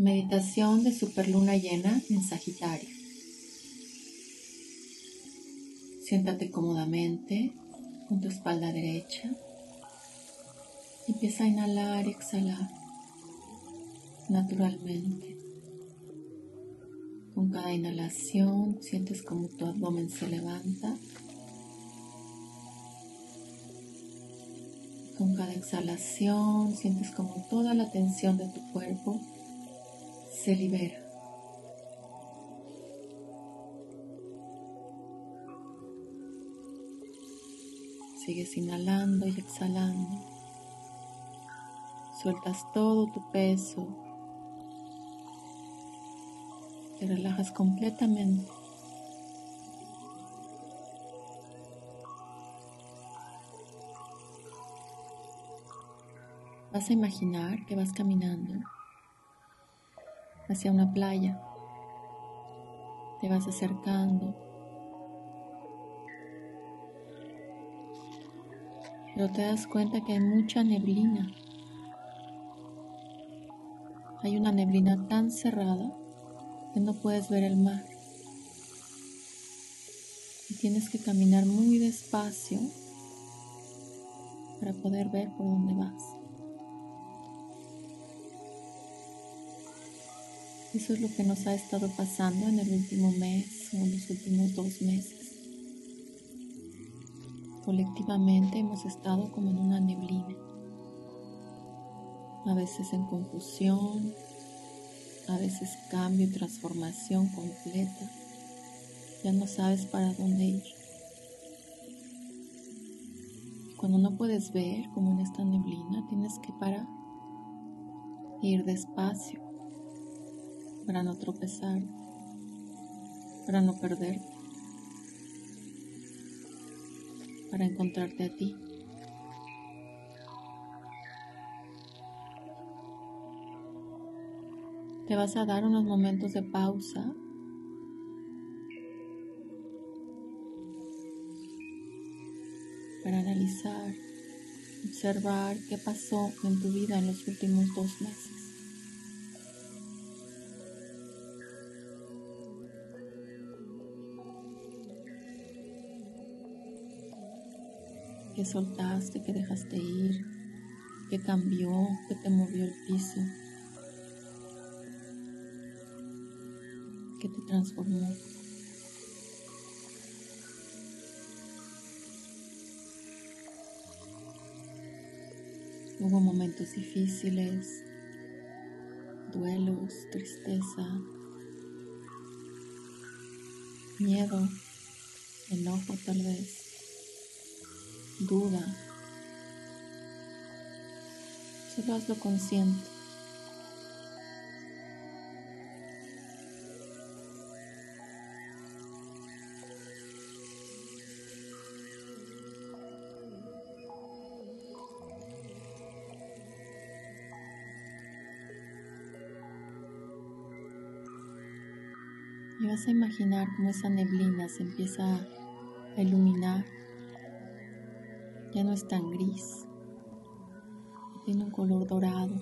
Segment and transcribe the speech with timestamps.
[0.00, 2.88] Meditación de superluna llena en Sagitario.
[6.02, 7.52] Siéntate cómodamente
[8.08, 9.30] con tu espalda derecha.
[11.06, 12.70] Empieza a inhalar y exhalar
[14.30, 15.36] naturalmente.
[17.34, 20.96] Con cada inhalación sientes como tu abdomen se levanta.
[25.18, 29.20] Con cada exhalación sientes como toda la tensión de tu cuerpo
[30.44, 30.98] se libera.
[38.24, 40.18] Sigues inhalando y exhalando.
[42.22, 43.86] Sueltas todo tu peso.
[46.98, 48.50] Te relajas completamente.
[56.72, 58.54] Vas a imaginar que vas caminando
[60.52, 61.40] hacia una playa.
[63.20, 64.34] Te vas acercando.
[69.14, 71.30] Pero te das cuenta que hay mucha neblina.
[74.22, 75.92] Hay una neblina tan cerrada
[76.72, 77.84] que no puedes ver el mar.
[80.48, 82.58] Y tienes que caminar muy despacio
[84.58, 86.19] para poder ver por dónde vas.
[90.72, 94.08] Eso es lo que nos ha estado pasando en el último mes o en los
[94.08, 95.32] últimos dos meses.
[97.64, 100.36] Colectivamente hemos estado como en una neblina,
[102.46, 104.14] a veces en confusión,
[105.26, 108.08] a veces cambio y transformación completa.
[109.24, 110.62] Ya no sabes para dónde ir.
[113.76, 116.86] Cuando no puedes ver, como en esta neblina, tienes que parar,
[118.40, 119.49] ir despacio
[120.86, 121.80] para no tropezar,
[123.46, 124.24] para no perderte,
[127.50, 128.56] para encontrarte a ti.
[135.06, 137.12] Te vas a dar unos momentos de pausa
[143.02, 143.94] para analizar,
[144.84, 148.39] observar qué pasó en tu vida en los últimos dos meses.
[158.40, 160.24] Que soltaste, que dejaste ir,
[161.10, 161.70] que cambió,
[162.08, 163.20] que te movió el piso,
[167.20, 168.16] que te transformó.
[175.98, 177.68] Hubo momentos difíciles,
[179.34, 180.98] duelos, tristeza,
[183.98, 184.48] miedo,
[185.50, 186.59] enojo tal vez
[188.20, 188.60] duda.
[191.74, 192.84] Solo hazlo consciente.
[212.60, 215.26] Y vas a imaginar cómo esa neblina se empieza
[215.96, 216.64] a iluminar
[218.52, 219.66] ya no es tan gris,
[221.24, 222.34] tiene un color dorado.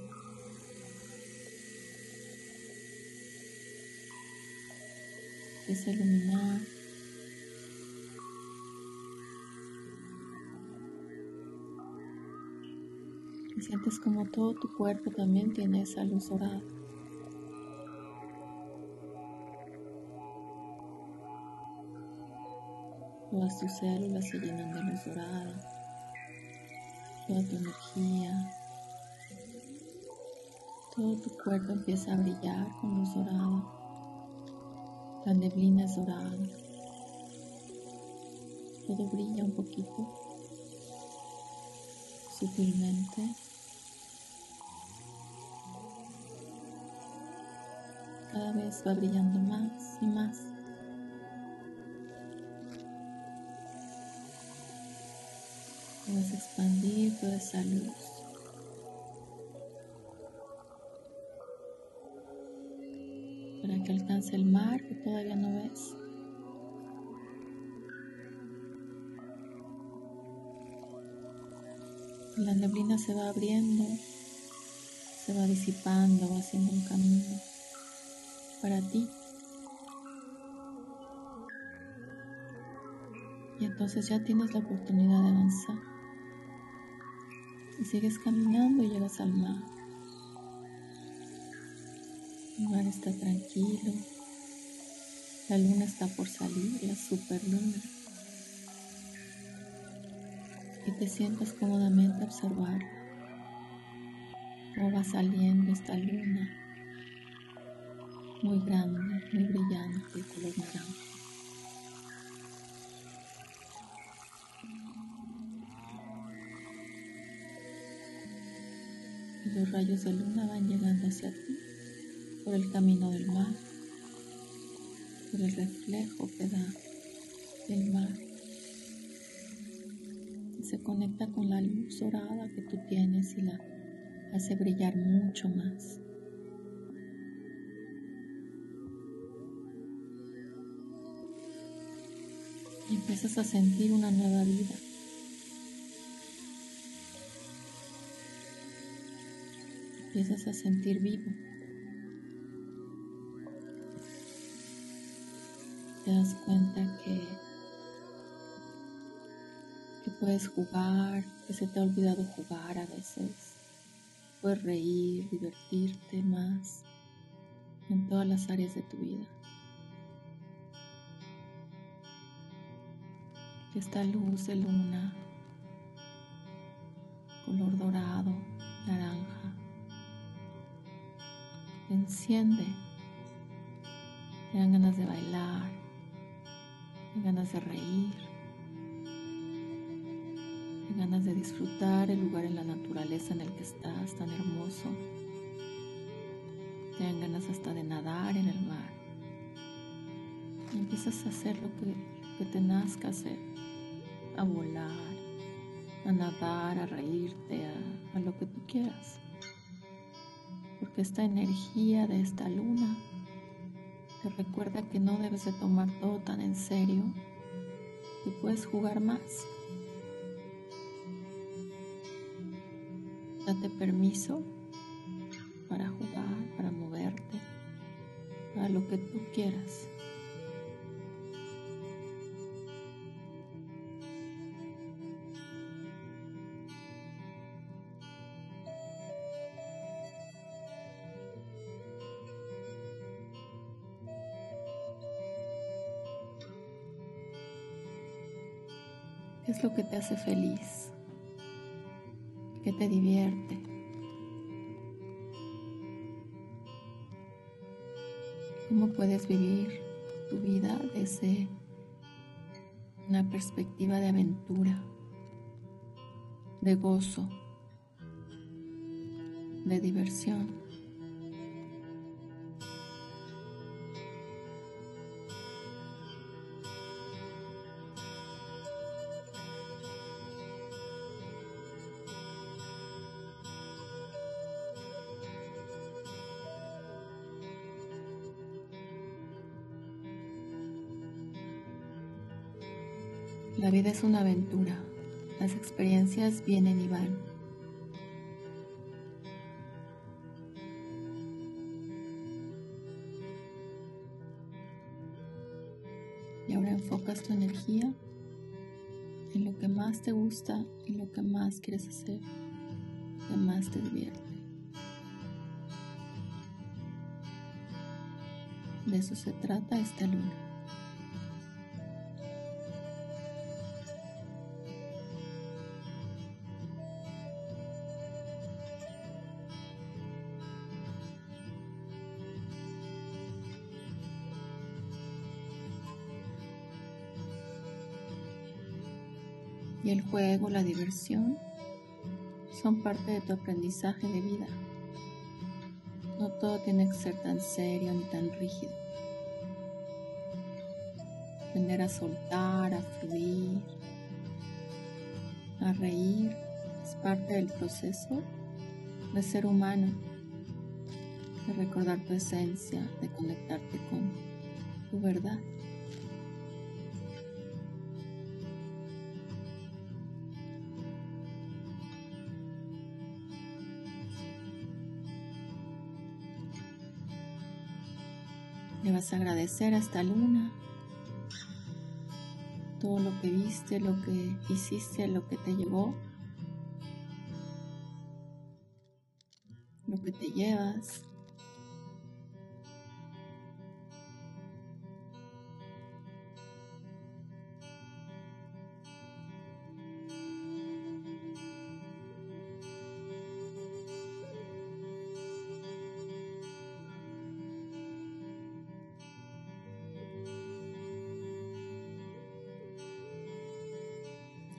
[5.60, 6.60] Empieza a iluminar.
[13.54, 16.62] Y sientes como todo tu cuerpo también tiene esa luz dorada.
[23.30, 25.77] Todas tus células se llenan de luz dorada
[27.28, 28.52] toda tu energía,
[30.96, 33.64] todo tu cuerpo empieza a brillar con luz dorada,
[35.26, 36.36] la neblina es dorada,
[38.86, 40.08] todo brilla un poquito,
[42.38, 43.34] sutilmente.
[48.32, 50.47] Cada vez va brillando más y más.
[56.08, 57.92] Puedes expandir toda esa luz.
[63.60, 65.94] Para que alcance el mar que todavía no ves.
[72.38, 73.84] La neblina se va abriendo,
[75.26, 77.38] se va disipando, va haciendo un camino
[78.62, 79.06] para ti.
[83.60, 85.97] Y entonces ya tienes la oportunidad de avanzar.
[87.80, 89.62] Y sigues caminando y llegas al mar.
[92.58, 93.92] El mar está tranquilo.
[95.48, 97.78] La luna está por salir, la super luna.
[100.86, 102.80] Y te sientas cómodamente a observar
[104.74, 106.58] cómo va saliendo esta luna
[108.42, 109.00] muy grande,
[109.32, 110.87] muy brillante, color naranja.
[119.54, 121.58] Los rayos de luna van llegando hacia ti
[122.44, 123.54] por el camino del mar,
[125.30, 126.66] por el reflejo que da
[127.68, 128.14] el mar.
[130.62, 133.60] Se conecta con la luz dorada que tú tienes y la
[134.34, 135.98] hace brillar mucho más.
[142.90, 144.74] Y empiezas a sentir una nueva vida.
[150.18, 151.30] Empiezas a sentir vivo.
[156.04, 157.20] Te das cuenta que,
[160.04, 163.54] que puedes jugar, que se te ha olvidado jugar a veces.
[164.42, 166.82] Puedes reír, divertirte más
[167.88, 169.28] en todas las áreas de tu vida.
[173.76, 175.14] Esta luz de luna,
[177.46, 178.34] color dorado,
[178.84, 179.37] naranja,
[181.90, 182.66] enciende.
[184.52, 185.70] Te dan ganas de bailar,
[187.12, 188.14] te dan ganas de reír,
[190.86, 194.88] te ganas de disfrutar el lugar en la naturaleza en el que estás, tan hermoso.
[196.96, 198.90] Te dan ganas hasta de nadar en el mar.
[200.72, 201.94] Empiezas a hacer lo que,
[202.38, 203.38] que te nazca hacer,
[204.36, 204.90] a volar,
[206.06, 207.66] a nadar, a reírte,
[208.14, 209.20] a lo que tú quieras
[210.80, 212.96] porque esta energía de esta luna
[214.22, 217.02] te recuerda que no debes de tomar todo tan en serio,
[218.24, 219.46] que puedes jugar más.
[223.46, 224.42] Date permiso
[225.68, 227.38] para jugar, para moverte,
[228.54, 229.88] para lo que tú quieras.
[249.48, 250.92] ¿Qué es lo que te hace feliz?
[252.62, 253.58] ¿Qué te divierte?
[258.68, 259.80] ¿Cómo puedes vivir
[260.28, 261.48] tu vida desde
[263.08, 264.84] una perspectiva de aventura,
[266.60, 267.26] de gozo,
[269.64, 270.57] de diversión?
[293.58, 294.78] La vida es una aventura.
[295.40, 297.18] Las experiencias vienen y van.
[306.46, 307.92] Y ahora enfocas tu energía
[309.34, 313.68] en lo que más te gusta y lo que más quieres hacer, lo que más
[313.70, 314.20] te divierte.
[318.86, 320.47] De eso se trata esta luna.
[339.90, 341.38] El juego, la diversión,
[342.62, 344.46] son parte de tu aprendizaje de vida.
[346.18, 348.72] No todo tiene que ser tan serio ni tan rígido.
[351.48, 353.60] Aprender a soltar, a fluir,
[355.60, 356.36] a reír,
[356.82, 358.22] es parte del proceso
[359.14, 359.92] de ser humano,
[361.46, 364.12] de recordar tu esencia, de conectarte con
[364.90, 365.38] tu verdad.
[378.82, 380.52] Le vas a agradecer a esta luna
[382.80, 385.94] todo lo que viste, lo que hiciste, lo que te llevó,
[389.86, 391.07] lo que te llevas.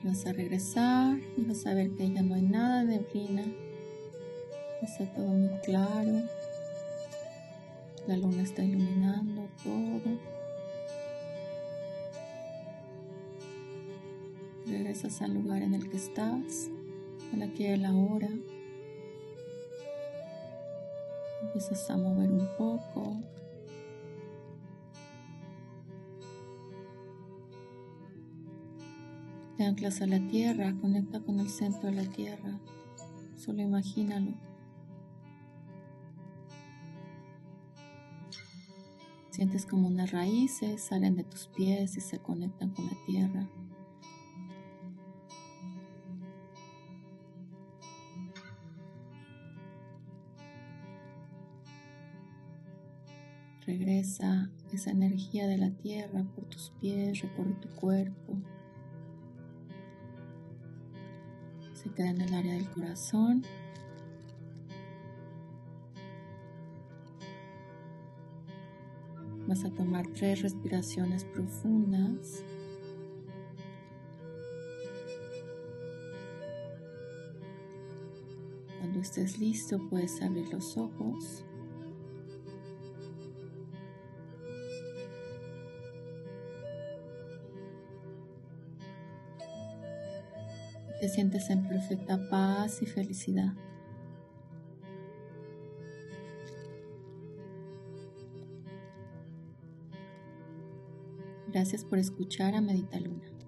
[0.10, 3.44] Vas a regresar y vas a ver que ya no hay nada de neblina.
[4.82, 6.24] Está todo muy claro.
[8.08, 10.18] La luna está iluminando todo.
[14.66, 16.70] Regresas al lugar en el que estás,
[17.32, 18.30] a la que la hora.
[21.44, 23.16] Empiezas a mover un poco,
[29.60, 32.58] Te anclas a la tierra, conecta con el centro de la tierra.
[33.36, 34.32] Solo imagínalo.
[39.32, 43.50] Sientes como unas raíces salen de tus pies y se conectan con la tierra.
[53.66, 58.38] Regresa esa energía de la tierra por tus pies, recorre tu cuerpo.
[61.82, 63.44] Se queda en el área del corazón.
[69.48, 72.44] Vas a tomar tres respiraciones profundas.
[78.80, 81.46] Cuando estés listo puedes abrir los ojos.
[91.00, 93.54] Te sientes en perfecta paz y felicidad.
[101.48, 103.39] Gracias por escuchar a Medita Luna.